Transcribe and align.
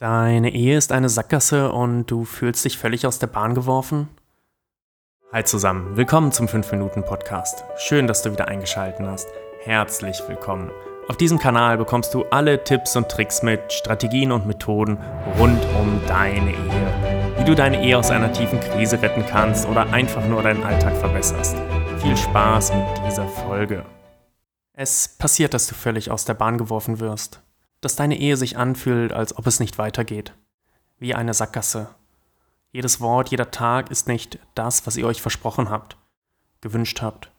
Deine 0.00 0.54
Ehe 0.54 0.78
ist 0.78 0.92
eine 0.92 1.10
Sackgasse 1.10 1.70
und 1.72 2.06
du 2.06 2.24
fühlst 2.24 2.64
dich 2.64 2.78
völlig 2.78 3.06
aus 3.06 3.18
der 3.18 3.26
Bahn 3.26 3.54
geworfen? 3.54 4.08
Hi 5.30 5.44
zusammen, 5.44 5.94
willkommen 5.94 6.32
zum 6.32 6.46
5-Minuten-Podcast. 6.46 7.64
Schön, 7.76 8.06
dass 8.06 8.22
du 8.22 8.32
wieder 8.32 8.48
eingeschaltet 8.48 9.06
hast. 9.06 9.28
Herzlich 9.60 10.22
willkommen. 10.26 10.70
Auf 11.08 11.18
diesem 11.18 11.38
Kanal 11.38 11.76
bekommst 11.76 12.14
du 12.14 12.24
alle 12.30 12.64
Tipps 12.64 12.96
und 12.96 13.10
Tricks 13.10 13.42
mit, 13.42 13.74
Strategien 13.74 14.32
und 14.32 14.46
Methoden 14.46 14.96
rund 15.38 15.62
um 15.78 16.00
deine 16.08 16.52
Ehe. 16.52 17.34
Wie 17.36 17.44
du 17.44 17.54
deine 17.54 17.84
Ehe 17.84 17.98
aus 17.98 18.10
einer 18.10 18.32
tiefen 18.32 18.58
Krise 18.58 19.02
retten 19.02 19.26
kannst 19.26 19.68
oder 19.68 19.92
einfach 19.92 20.26
nur 20.26 20.42
deinen 20.42 20.62
Alltag 20.62 20.96
verbesserst. 20.96 21.58
Viel 21.98 22.16
Spaß 22.16 22.72
mit 22.72 23.06
dieser 23.06 23.28
Folge. 23.28 23.84
Es 24.72 25.08
passiert, 25.18 25.52
dass 25.52 25.66
du 25.66 25.74
völlig 25.74 26.10
aus 26.10 26.24
der 26.24 26.32
Bahn 26.32 26.56
geworfen 26.56 27.00
wirst 27.00 27.42
dass 27.80 27.96
deine 27.96 28.18
Ehe 28.18 28.36
sich 28.36 28.56
anfühlt, 28.56 29.12
als 29.12 29.36
ob 29.36 29.46
es 29.46 29.60
nicht 29.60 29.78
weitergeht. 29.78 30.34
Wie 30.98 31.14
eine 31.14 31.34
Sackgasse. 31.34 31.88
Jedes 32.72 33.00
Wort, 33.00 33.30
jeder 33.30 33.50
Tag 33.50 33.90
ist 33.90 34.06
nicht 34.06 34.38
das, 34.54 34.86
was 34.86 34.96
ihr 34.96 35.06
euch 35.06 35.22
versprochen 35.22 35.70
habt, 35.70 35.96
gewünscht 36.60 37.02
habt. 37.02 37.32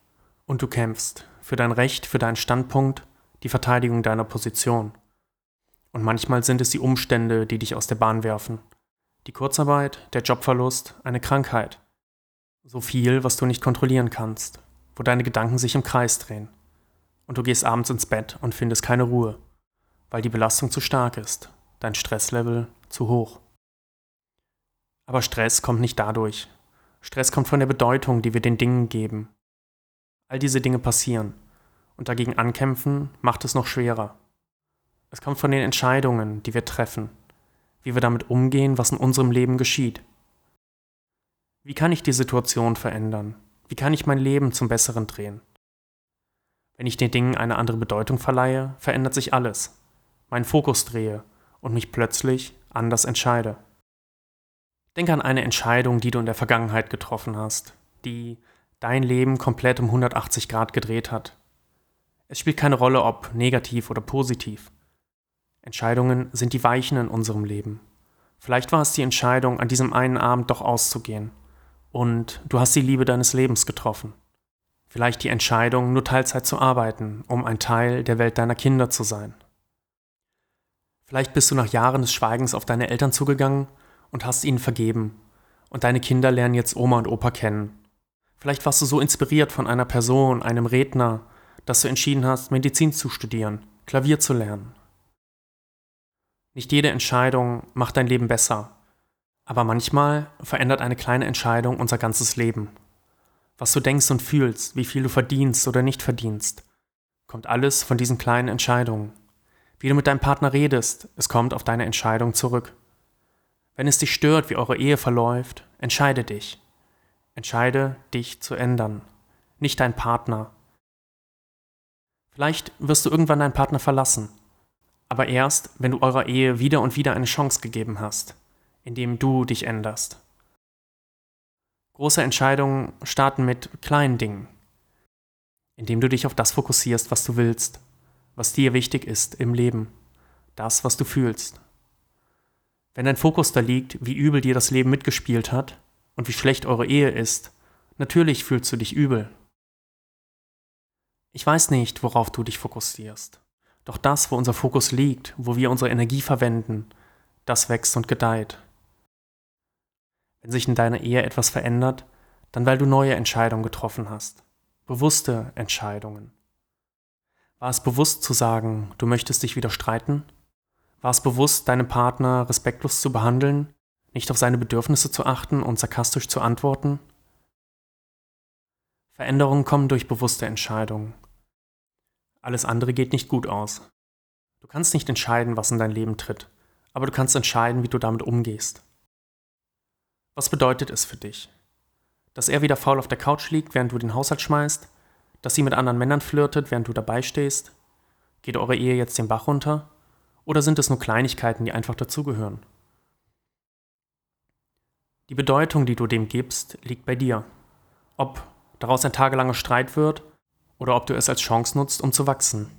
Und 0.46 0.60
du 0.60 0.66
kämpfst 0.66 1.26
für 1.40 1.56
dein 1.56 1.72
Recht, 1.72 2.06
für 2.06 2.18
deinen 2.18 2.36
Standpunkt, 2.36 3.06
die 3.42 3.48
Verteidigung 3.48 4.02
deiner 4.02 4.24
Position. 4.24 4.92
Und 5.92 6.02
manchmal 6.02 6.42
sind 6.42 6.60
es 6.60 6.70
die 6.70 6.78
Umstände, 6.78 7.46
die 7.46 7.58
dich 7.58 7.74
aus 7.74 7.86
der 7.86 7.94
Bahn 7.94 8.24
werfen. 8.24 8.58
Die 9.26 9.32
Kurzarbeit, 9.32 10.08
der 10.12 10.22
Jobverlust, 10.22 10.96
eine 11.04 11.20
Krankheit. 11.20 11.80
So 12.64 12.80
viel, 12.80 13.24
was 13.24 13.36
du 13.36 13.46
nicht 13.46 13.62
kontrollieren 13.62 14.10
kannst, 14.10 14.60
wo 14.96 15.02
deine 15.02 15.22
Gedanken 15.22 15.58
sich 15.58 15.74
im 15.74 15.82
Kreis 15.82 16.18
drehen. 16.18 16.48
Und 17.26 17.38
du 17.38 17.42
gehst 17.42 17.64
abends 17.64 17.90
ins 17.90 18.06
Bett 18.06 18.38
und 18.40 18.54
findest 18.54 18.82
keine 18.82 19.04
Ruhe 19.04 19.38
weil 20.12 20.20
die 20.20 20.28
Belastung 20.28 20.70
zu 20.70 20.82
stark 20.82 21.16
ist, 21.16 21.48
dein 21.80 21.94
Stresslevel 21.94 22.68
zu 22.90 23.08
hoch. 23.08 23.40
Aber 25.06 25.22
Stress 25.22 25.62
kommt 25.62 25.80
nicht 25.80 25.98
dadurch. 25.98 26.48
Stress 27.00 27.32
kommt 27.32 27.48
von 27.48 27.60
der 27.60 27.66
Bedeutung, 27.66 28.20
die 28.20 28.34
wir 28.34 28.42
den 28.42 28.58
Dingen 28.58 28.90
geben. 28.90 29.30
All 30.28 30.38
diese 30.38 30.60
Dinge 30.60 30.78
passieren 30.78 31.32
und 31.96 32.10
dagegen 32.10 32.36
ankämpfen 32.36 33.08
macht 33.22 33.46
es 33.46 33.54
noch 33.54 33.66
schwerer. 33.66 34.18
Es 35.10 35.22
kommt 35.22 35.38
von 35.38 35.50
den 35.50 35.62
Entscheidungen, 35.62 36.42
die 36.42 36.52
wir 36.52 36.66
treffen, 36.66 37.08
wie 37.82 37.94
wir 37.94 38.02
damit 38.02 38.28
umgehen, 38.28 38.76
was 38.76 38.92
in 38.92 38.98
unserem 38.98 39.30
Leben 39.30 39.56
geschieht. 39.56 40.02
Wie 41.64 41.74
kann 41.74 41.90
ich 41.90 42.02
die 42.02 42.12
Situation 42.12 42.76
verändern? 42.76 43.34
Wie 43.68 43.76
kann 43.76 43.94
ich 43.94 44.04
mein 44.04 44.18
Leben 44.18 44.52
zum 44.52 44.68
Besseren 44.68 45.06
drehen? 45.06 45.40
Wenn 46.76 46.86
ich 46.86 46.98
den 46.98 47.10
Dingen 47.10 47.34
eine 47.34 47.56
andere 47.56 47.78
Bedeutung 47.78 48.18
verleihe, 48.18 48.74
verändert 48.78 49.14
sich 49.14 49.32
alles 49.32 49.78
meinen 50.32 50.44
Fokus 50.44 50.84
drehe 50.84 51.22
und 51.60 51.74
mich 51.74 51.92
plötzlich 51.92 52.54
anders 52.70 53.04
entscheide. 53.04 53.56
Denke 54.96 55.12
an 55.12 55.22
eine 55.22 55.42
Entscheidung, 55.42 56.00
die 56.00 56.10
du 56.10 56.18
in 56.18 56.26
der 56.26 56.34
Vergangenheit 56.34 56.90
getroffen 56.90 57.36
hast, 57.36 57.74
die 58.04 58.38
dein 58.80 59.02
Leben 59.02 59.38
komplett 59.38 59.78
um 59.78 59.86
180 59.86 60.48
Grad 60.48 60.72
gedreht 60.72 61.12
hat. 61.12 61.36
Es 62.28 62.38
spielt 62.38 62.56
keine 62.56 62.74
Rolle, 62.74 63.02
ob 63.02 63.34
negativ 63.34 63.90
oder 63.90 64.00
positiv. 64.00 64.72
Entscheidungen 65.60 66.30
sind 66.32 66.54
die 66.54 66.64
Weichen 66.64 66.96
in 66.96 67.08
unserem 67.08 67.44
Leben. 67.44 67.80
Vielleicht 68.38 68.72
war 68.72 68.80
es 68.80 68.92
die 68.92 69.02
Entscheidung, 69.02 69.60
an 69.60 69.68
diesem 69.68 69.92
einen 69.92 70.16
Abend 70.16 70.50
doch 70.50 70.62
auszugehen. 70.62 71.30
Und 71.92 72.40
du 72.48 72.58
hast 72.58 72.74
die 72.74 72.80
Liebe 72.80 73.04
deines 73.04 73.34
Lebens 73.34 73.66
getroffen. 73.66 74.14
Vielleicht 74.88 75.22
die 75.22 75.28
Entscheidung, 75.28 75.92
nur 75.92 76.04
Teilzeit 76.04 76.46
zu 76.46 76.58
arbeiten, 76.58 77.22
um 77.28 77.44
ein 77.44 77.58
Teil 77.58 78.02
der 78.02 78.18
Welt 78.18 78.38
deiner 78.38 78.54
Kinder 78.54 78.90
zu 78.90 79.04
sein. 79.04 79.34
Vielleicht 81.12 81.34
bist 81.34 81.50
du 81.50 81.54
nach 81.54 81.66
Jahren 81.66 82.00
des 82.00 82.10
Schweigens 82.10 82.54
auf 82.54 82.64
deine 82.64 82.88
Eltern 82.88 83.12
zugegangen 83.12 83.68
und 84.12 84.24
hast 84.24 84.44
ihnen 84.44 84.58
vergeben. 84.58 85.20
Und 85.68 85.84
deine 85.84 86.00
Kinder 86.00 86.30
lernen 86.30 86.54
jetzt 86.54 86.74
Oma 86.74 86.96
und 86.96 87.06
Opa 87.06 87.30
kennen. 87.30 87.78
Vielleicht 88.38 88.64
warst 88.64 88.80
du 88.80 88.86
so 88.86 88.98
inspiriert 88.98 89.52
von 89.52 89.66
einer 89.66 89.84
Person, 89.84 90.42
einem 90.42 90.64
Redner, 90.64 91.20
dass 91.66 91.82
du 91.82 91.88
entschieden 91.88 92.24
hast, 92.24 92.50
Medizin 92.50 92.94
zu 92.94 93.10
studieren, 93.10 93.62
Klavier 93.84 94.20
zu 94.20 94.32
lernen. 94.32 94.74
Nicht 96.54 96.72
jede 96.72 96.88
Entscheidung 96.88 97.64
macht 97.74 97.98
dein 97.98 98.06
Leben 98.06 98.26
besser, 98.26 98.74
aber 99.44 99.64
manchmal 99.64 100.30
verändert 100.40 100.80
eine 100.80 100.96
kleine 100.96 101.26
Entscheidung 101.26 101.78
unser 101.78 101.98
ganzes 101.98 102.36
Leben. 102.36 102.70
Was 103.58 103.74
du 103.74 103.80
denkst 103.80 104.10
und 104.10 104.22
fühlst, 104.22 104.76
wie 104.76 104.86
viel 104.86 105.02
du 105.02 105.10
verdienst 105.10 105.68
oder 105.68 105.82
nicht 105.82 106.00
verdienst, 106.00 106.64
kommt 107.26 107.48
alles 107.48 107.82
von 107.82 107.98
diesen 107.98 108.16
kleinen 108.16 108.48
Entscheidungen. 108.48 109.12
Wie 109.82 109.88
du 109.88 109.96
mit 109.96 110.06
deinem 110.06 110.20
Partner 110.20 110.52
redest, 110.52 111.08
es 111.16 111.28
kommt 111.28 111.52
auf 111.52 111.64
deine 111.64 111.84
Entscheidung 111.84 112.34
zurück. 112.34 112.72
Wenn 113.74 113.88
es 113.88 113.98
dich 113.98 114.14
stört, 114.14 114.48
wie 114.48 114.54
eure 114.54 114.76
Ehe 114.76 114.96
verläuft, 114.96 115.66
entscheide 115.78 116.22
dich. 116.22 116.62
Entscheide, 117.34 117.96
dich 118.14 118.40
zu 118.40 118.54
ändern, 118.54 119.02
nicht 119.58 119.80
dein 119.80 119.96
Partner. 119.96 120.52
Vielleicht 122.30 122.70
wirst 122.78 123.04
du 123.04 123.10
irgendwann 123.10 123.40
deinen 123.40 123.54
Partner 123.54 123.80
verlassen, 123.80 124.28
aber 125.08 125.26
erst, 125.26 125.70
wenn 125.80 125.90
du 125.90 126.00
eurer 126.00 126.26
Ehe 126.26 126.60
wieder 126.60 126.80
und 126.80 126.94
wieder 126.94 127.14
eine 127.14 127.24
Chance 127.24 127.60
gegeben 127.60 127.98
hast, 127.98 128.36
indem 128.84 129.18
du 129.18 129.44
dich 129.44 129.66
änderst. 129.66 130.16
Große 131.94 132.22
Entscheidungen 132.22 132.92
starten 133.02 133.44
mit 133.44 133.68
kleinen 133.82 134.16
Dingen, 134.16 134.46
indem 135.74 136.00
du 136.00 136.08
dich 136.08 136.24
auf 136.24 136.36
das 136.36 136.52
fokussierst, 136.52 137.10
was 137.10 137.24
du 137.24 137.34
willst 137.34 137.80
was 138.34 138.52
dir 138.52 138.72
wichtig 138.72 139.06
ist 139.06 139.34
im 139.34 139.54
Leben, 139.54 139.92
das, 140.56 140.84
was 140.84 140.96
du 140.96 141.04
fühlst. 141.04 141.60
Wenn 142.94 143.06
dein 143.06 143.16
Fokus 143.16 143.52
da 143.52 143.60
liegt, 143.60 143.98
wie 144.04 144.14
übel 144.14 144.40
dir 144.40 144.54
das 144.54 144.70
Leben 144.70 144.90
mitgespielt 144.90 145.52
hat 145.52 145.80
und 146.14 146.28
wie 146.28 146.32
schlecht 146.32 146.66
eure 146.66 146.86
Ehe 146.86 147.10
ist, 147.10 147.52
natürlich 147.96 148.44
fühlst 148.44 148.70
du 148.72 148.76
dich 148.76 148.92
übel. 148.94 149.30
Ich 151.32 151.46
weiß 151.46 151.70
nicht, 151.70 152.02
worauf 152.02 152.30
du 152.30 152.44
dich 152.44 152.58
fokussierst. 152.58 153.40
Doch 153.84 153.96
das, 153.96 154.30
wo 154.30 154.36
unser 154.36 154.52
Fokus 154.52 154.92
liegt, 154.92 155.34
wo 155.38 155.56
wir 155.56 155.70
unsere 155.70 155.90
Energie 155.90 156.20
verwenden, 156.20 156.90
das 157.46 157.68
wächst 157.68 157.96
und 157.96 158.06
gedeiht. 158.06 158.58
Wenn 160.42 160.50
sich 160.50 160.68
in 160.68 160.74
deiner 160.74 161.00
Ehe 161.00 161.22
etwas 161.22 161.50
verändert, 161.50 162.04
dann 162.52 162.66
weil 162.66 162.78
du 162.78 162.84
neue 162.84 163.14
Entscheidungen 163.14 163.62
getroffen 163.62 164.10
hast. 164.10 164.44
Bewusste 164.86 165.52
Entscheidungen. 165.54 166.32
War 167.62 167.70
es 167.70 167.80
bewusst 167.80 168.24
zu 168.24 168.32
sagen, 168.32 168.92
du 168.98 169.06
möchtest 169.06 169.44
dich 169.44 169.54
wieder 169.54 169.70
streiten? 169.70 170.24
War 171.00 171.12
es 171.12 171.20
bewusst, 171.20 171.68
deinen 171.68 171.86
Partner 171.86 172.48
respektlos 172.48 173.00
zu 173.00 173.12
behandeln, 173.12 173.72
nicht 174.12 174.32
auf 174.32 174.36
seine 174.36 174.58
Bedürfnisse 174.58 175.12
zu 175.12 175.26
achten 175.26 175.62
und 175.62 175.78
sarkastisch 175.78 176.26
zu 176.26 176.40
antworten? 176.40 176.98
Veränderungen 179.12 179.64
kommen 179.64 179.86
durch 179.86 180.08
bewusste 180.08 180.44
Entscheidungen. 180.44 181.14
Alles 182.40 182.64
andere 182.64 182.92
geht 182.92 183.12
nicht 183.12 183.28
gut 183.28 183.46
aus. 183.46 183.92
Du 184.58 184.66
kannst 184.66 184.92
nicht 184.92 185.08
entscheiden, 185.08 185.56
was 185.56 185.70
in 185.70 185.78
dein 185.78 185.92
Leben 185.92 186.16
tritt, 186.16 186.50
aber 186.92 187.06
du 187.06 187.12
kannst 187.12 187.36
entscheiden, 187.36 187.84
wie 187.84 187.88
du 187.88 187.98
damit 188.00 188.22
umgehst. 188.22 188.82
Was 190.34 190.50
bedeutet 190.50 190.90
es 190.90 191.04
für 191.04 191.16
dich? 191.16 191.48
Dass 192.34 192.48
er 192.48 192.60
wieder 192.60 192.74
faul 192.74 192.98
auf 192.98 193.06
der 193.06 193.18
Couch 193.18 193.52
liegt, 193.52 193.76
während 193.76 193.92
du 193.92 193.98
den 193.98 194.14
Haushalt 194.14 194.40
schmeißt? 194.40 194.88
Dass 195.42 195.56
sie 195.56 195.64
mit 195.64 195.74
anderen 195.74 195.98
Männern 195.98 196.20
flirtet, 196.20 196.70
während 196.70 196.88
du 196.88 196.92
dabei 196.92 197.20
stehst? 197.20 197.72
Geht 198.42 198.56
eure 198.56 198.76
Ehe 198.76 198.94
jetzt 198.94 199.18
den 199.18 199.28
Bach 199.28 199.48
runter? 199.48 199.90
Oder 200.44 200.62
sind 200.62 200.78
es 200.78 200.88
nur 200.88 200.98
Kleinigkeiten, 200.98 201.64
die 201.64 201.72
einfach 201.72 201.94
dazugehören? 201.94 202.60
Die 205.28 205.34
Bedeutung, 205.34 205.86
die 205.86 205.96
du 205.96 206.06
dem 206.06 206.28
gibst, 206.28 206.78
liegt 206.82 207.04
bei 207.04 207.14
dir. 207.14 207.44
Ob 208.16 208.42
daraus 208.78 209.04
ein 209.04 209.12
tagelanger 209.12 209.54
Streit 209.54 209.96
wird 209.96 210.22
oder 210.78 210.96
ob 210.96 211.06
du 211.06 211.14
es 211.14 211.28
als 211.28 211.40
Chance 211.40 211.76
nutzt, 211.78 212.02
um 212.02 212.12
zu 212.12 212.26
wachsen. 212.26 212.70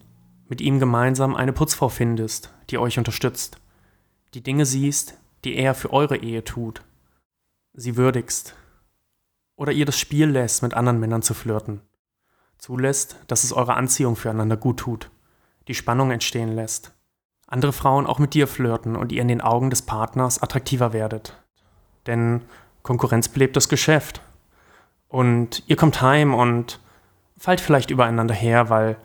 Mit 0.48 0.60
ihm 0.62 0.80
gemeinsam 0.80 1.36
eine 1.36 1.54
Putzfrau 1.54 1.90
findest, 1.90 2.54
die 2.70 2.78
euch 2.78 2.98
unterstützt. 2.98 3.58
Die 4.34 4.44
Dinge 4.44 4.66
siehst, 4.66 5.18
die 5.46 5.56
er 5.56 5.74
für 5.74 5.92
eure 5.92 6.18
Ehe 6.18 6.44
tut. 6.44 6.84
Sie 7.74 7.98
würdigst. 7.98 8.56
Oder 9.56 9.72
ihr 9.72 9.86
das 9.86 9.98
Spiel 9.98 10.30
lässt, 10.30 10.64
mit 10.64 10.74
anderen 10.74 11.00
Männern 11.00 11.22
zu 11.22 11.34
flirten 11.34 11.82
zulässt, 12.64 13.18
dass 13.28 13.44
es 13.44 13.52
eure 13.52 13.74
Anziehung 13.74 14.16
füreinander 14.16 14.56
gut 14.56 14.78
tut, 14.78 15.12
die 15.68 15.76
Spannung 15.76 16.12
entstehen 16.12 16.56
lässt. 16.56 16.94
Andere 17.46 17.74
Frauen 17.74 18.08
auch 18.08 18.20
mit 18.20 18.34
dir 18.34 18.48
flirten 18.48 18.96
und 18.96 19.12
ihr 19.12 19.22
in 19.22 19.28
den 19.28 19.42
Augen 19.42 19.70
des 19.70 19.82
Partners 19.82 20.42
attraktiver 20.42 20.94
werdet. 20.94 21.38
Denn 22.08 22.42
Konkurrenz 22.82 23.28
belebt 23.28 23.58
das 23.58 23.68
Geschäft. 23.68 24.22
Und 25.10 25.64
ihr 25.68 25.76
kommt 25.76 26.02
heim 26.02 26.34
und 26.34 26.80
fallt 27.38 27.60
vielleicht 27.60 27.92
übereinander 27.92 28.34
her, 28.34 28.70
weil 28.70 28.96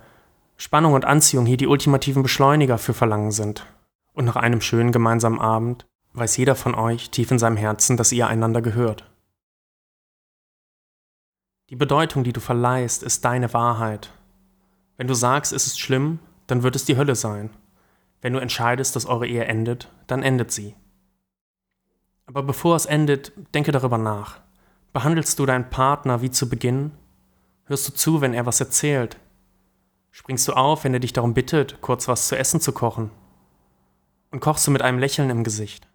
Spannung 0.56 0.93
und 0.93 1.05
Anziehung 1.05 1.44
hier 1.44 1.56
die 1.56 1.66
ultimativen 1.66 2.22
Beschleuniger 2.22 2.78
für 2.78 2.94
Verlangen 2.94 3.32
sind. 3.32 3.66
Und 4.12 4.25
nach 4.25 4.37
einem 4.37 4.60
schönen 4.60 4.93
gemeinsamen 4.93 5.40
Abend 5.40 5.84
weiß 6.12 6.37
jeder 6.37 6.55
von 6.55 6.76
euch 6.76 7.10
tief 7.10 7.32
in 7.32 7.40
seinem 7.40 7.56
Herzen, 7.56 7.96
dass 7.96 8.12
ihr 8.12 8.28
einander 8.28 8.62
gehört. 8.62 9.10
Die 11.70 11.76
Bedeutung, 11.76 12.25
die 12.25 12.32
du 12.32 12.41
verleihst, 12.41 13.03
ist 13.03 13.25
deine 13.25 13.53
Wahrheit. 13.53 14.11
Wenn 14.97 15.06
du 15.06 15.15
sagst, 15.15 15.53
es 15.53 15.67
ist 15.67 15.79
schlimm, 15.79 16.19
dann 16.47 16.62
wird 16.62 16.75
es 16.75 16.87
die 16.87 16.97
Hölle 16.97 17.15
sein. 17.15 17.50
Wenn 18.23 18.32
du 18.32 18.38
entscheidest, 18.38 18.97
dass 18.97 19.05
eure 19.05 19.26
Ehe 19.26 19.44
endet, 19.44 19.93
dann 20.06 20.23
endet 20.23 20.50
sie. 20.50 20.75
Aber 22.26 22.43
bevor 22.43 22.75
es 22.75 22.87
endet, 22.87 23.32
denke 23.55 23.70
darüber 23.70 23.99
nach. 23.99 24.41
Behandelst 24.94 25.38
du 25.38 25.44
deinen 25.44 25.69
Partner 25.69 26.23
wie 26.23 26.31
zu 26.31 26.49
Beginn? 26.49 26.93
Hörst 27.65 27.87
du 27.87 27.93
zu, 27.93 28.23
wenn 28.23 28.32
er 28.32 28.47
was 28.47 28.61
erzählt? 28.61 29.19
Springst 30.11 30.49
du 30.49 30.55
auf, 30.55 30.85
wenn 30.85 30.94
er 30.94 31.00
dich 31.00 31.12
darum 31.12 31.35
bittet, 31.35 31.82
kurz 31.82 32.09
was 32.09 32.29
zu 32.29 32.37
essen 32.37 32.61
zu 32.61 32.73
kochen? 32.73 33.11
Und 34.31 34.41
kochst 34.41 34.67
du 34.67 34.70
mit 34.70 34.81
einem 34.82 34.99
Lächeln 34.99 35.29
im 35.29 35.44
Gesicht? 35.44 35.87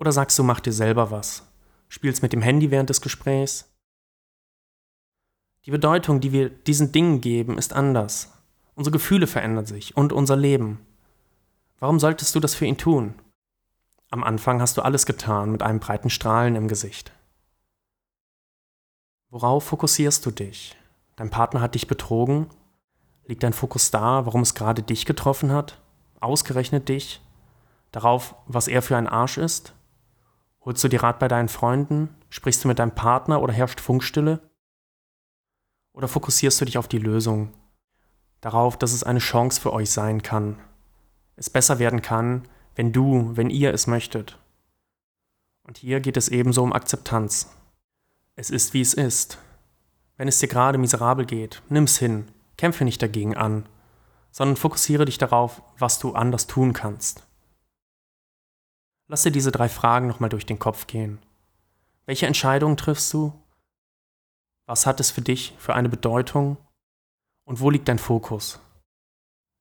Oder 0.00 0.10
sagst 0.10 0.38
du, 0.38 0.42
mach 0.42 0.58
dir 0.58 0.72
selber 0.72 1.12
was? 1.12 1.48
Spielst 1.88 2.22
mit 2.22 2.32
dem 2.32 2.42
Handy 2.42 2.72
während 2.72 2.90
des 2.90 3.00
Gesprächs? 3.00 3.71
Die 5.64 5.70
Bedeutung, 5.70 6.20
die 6.20 6.32
wir 6.32 6.50
diesen 6.50 6.90
Dingen 6.90 7.20
geben, 7.20 7.56
ist 7.56 7.72
anders. 7.72 8.32
Unsere 8.74 8.92
Gefühle 8.92 9.26
verändern 9.26 9.66
sich 9.66 9.96
und 9.96 10.12
unser 10.12 10.36
Leben. 10.36 10.80
Warum 11.78 12.00
solltest 12.00 12.34
du 12.34 12.40
das 12.40 12.54
für 12.54 12.66
ihn 12.66 12.78
tun? 12.78 13.14
Am 14.10 14.24
Anfang 14.24 14.60
hast 14.60 14.76
du 14.76 14.82
alles 14.82 15.06
getan 15.06 15.52
mit 15.52 15.62
einem 15.62 15.78
breiten 15.78 16.10
Strahlen 16.10 16.56
im 16.56 16.68
Gesicht. 16.68 17.12
Worauf 19.30 19.64
fokussierst 19.64 20.26
du 20.26 20.30
dich? 20.30 20.76
Dein 21.16 21.30
Partner 21.30 21.60
hat 21.60 21.74
dich 21.74 21.86
betrogen? 21.86 22.48
Liegt 23.24 23.42
dein 23.42 23.52
Fokus 23.52 23.90
da, 23.90 24.26
warum 24.26 24.42
es 24.42 24.54
gerade 24.54 24.82
dich 24.82 25.06
getroffen 25.06 25.52
hat? 25.52 25.80
Ausgerechnet 26.20 26.88
dich? 26.88 27.20
Darauf, 27.92 28.34
was 28.46 28.68
er 28.68 28.82
für 28.82 28.96
ein 28.96 29.08
Arsch 29.08 29.38
ist? 29.38 29.74
Holst 30.64 30.82
du 30.82 30.88
dir 30.88 31.02
Rat 31.02 31.18
bei 31.18 31.28
deinen 31.28 31.48
Freunden? 31.48 32.14
Sprichst 32.30 32.64
du 32.64 32.68
mit 32.68 32.78
deinem 32.78 32.94
Partner 32.94 33.40
oder 33.40 33.52
herrscht 33.52 33.80
Funkstille? 33.80 34.40
Oder 35.92 36.08
fokussierst 36.08 36.60
du 36.60 36.64
dich 36.64 36.78
auf 36.78 36.88
die 36.88 36.98
Lösung? 36.98 37.52
Darauf, 38.40 38.76
dass 38.76 38.92
es 38.92 39.04
eine 39.04 39.18
Chance 39.18 39.60
für 39.60 39.72
euch 39.72 39.90
sein 39.90 40.22
kann. 40.22 40.58
Es 41.36 41.50
besser 41.50 41.78
werden 41.78 42.02
kann, 42.02 42.48
wenn 42.74 42.92
du, 42.92 43.36
wenn 43.36 43.50
ihr 43.50 43.72
es 43.72 43.86
möchtet. 43.86 44.38
Und 45.64 45.78
hier 45.78 46.00
geht 46.00 46.16
es 46.16 46.28
ebenso 46.28 46.62
um 46.62 46.72
Akzeptanz. 46.72 47.50
Es 48.34 48.50
ist, 48.50 48.74
wie 48.74 48.80
es 48.80 48.94
ist. 48.94 49.38
Wenn 50.16 50.28
es 50.28 50.38
dir 50.38 50.48
gerade 50.48 50.78
miserabel 50.78 51.26
geht, 51.26 51.62
nimm's 51.68 51.98
hin, 51.98 52.28
kämpfe 52.56 52.84
nicht 52.84 53.02
dagegen 53.02 53.36
an, 53.36 53.68
sondern 54.30 54.56
fokussiere 54.56 55.04
dich 55.04 55.18
darauf, 55.18 55.62
was 55.78 55.98
du 55.98 56.14
anders 56.14 56.46
tun 56.46 56.72
kannst. 56.72 57.26
Lass 59.08 59.22
dir 59.22 59.30
diese 59.30 59.52
drei 59.52 59.68
Fragen 59.68 60.06
nochmal 60.06 60.30
durch 60.30 60.46
den 60.46 60.58
Kopf 60.58 60.86
gehen. 60.86 61.18
Welche 62.06 62.26
Entscheidungen 62.26 62.76
triffst 62.76 63.12
du? 63.12 63.32
Was 64.66 64.86
hat 64.86 65.00
es 65.00 65.10
für 65.10 65.22
dich 65.22 65.54
für 65.58 65.74
eine 65.74 65.88
Bedeutung? 65.88 66.56
Und 67.44 67.60
wo 67.60 67.70
liegt 67.70 67.88
dein 67.88 67.98
Fokus? 67.98 68.60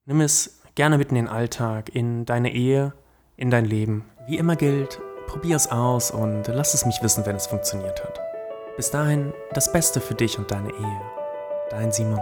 Nimm 0.05 0.21
es 0.21 0.61
gerne 0.75 0.97
mit 0.97 1.09
in 1.09 1.15
den 1.15 1.27
Alltag, 1.27 1.93
in 1.95 2.25
deine 2.25 2.53
Ehe, 2.53 2.93
in 3.35 3.49
dein 3.49 3.65
Leben. 3.65 4.09
Wie 4.27 4.37
immer 4.37 4.55
gilt, 4.55 5.01
probier 5.27 5.55
es 5.55 5.71
aus 5.71 6.11
und 6.11 6.47
lass 6.47 6.73
es 6.73 6.85
mich 6.85 7.01
wissen, 7.01 7.25
wenn 7.25 7.35
es 7.35 7.47
funktioniert 7.47 8.03
hat. 8.03 8.19
Bis 8.75 8.91
dahin 8.91 9.33
das 9.53 9.71
Beste 9.71 9.99
für 9.99 10.13
dich 10.13 10.37
und 10.37 10.51
deine 10.51 10.69
Ehe. 10.69 11.01
Dein 11.69 11.91
Simon. 11.91 12.21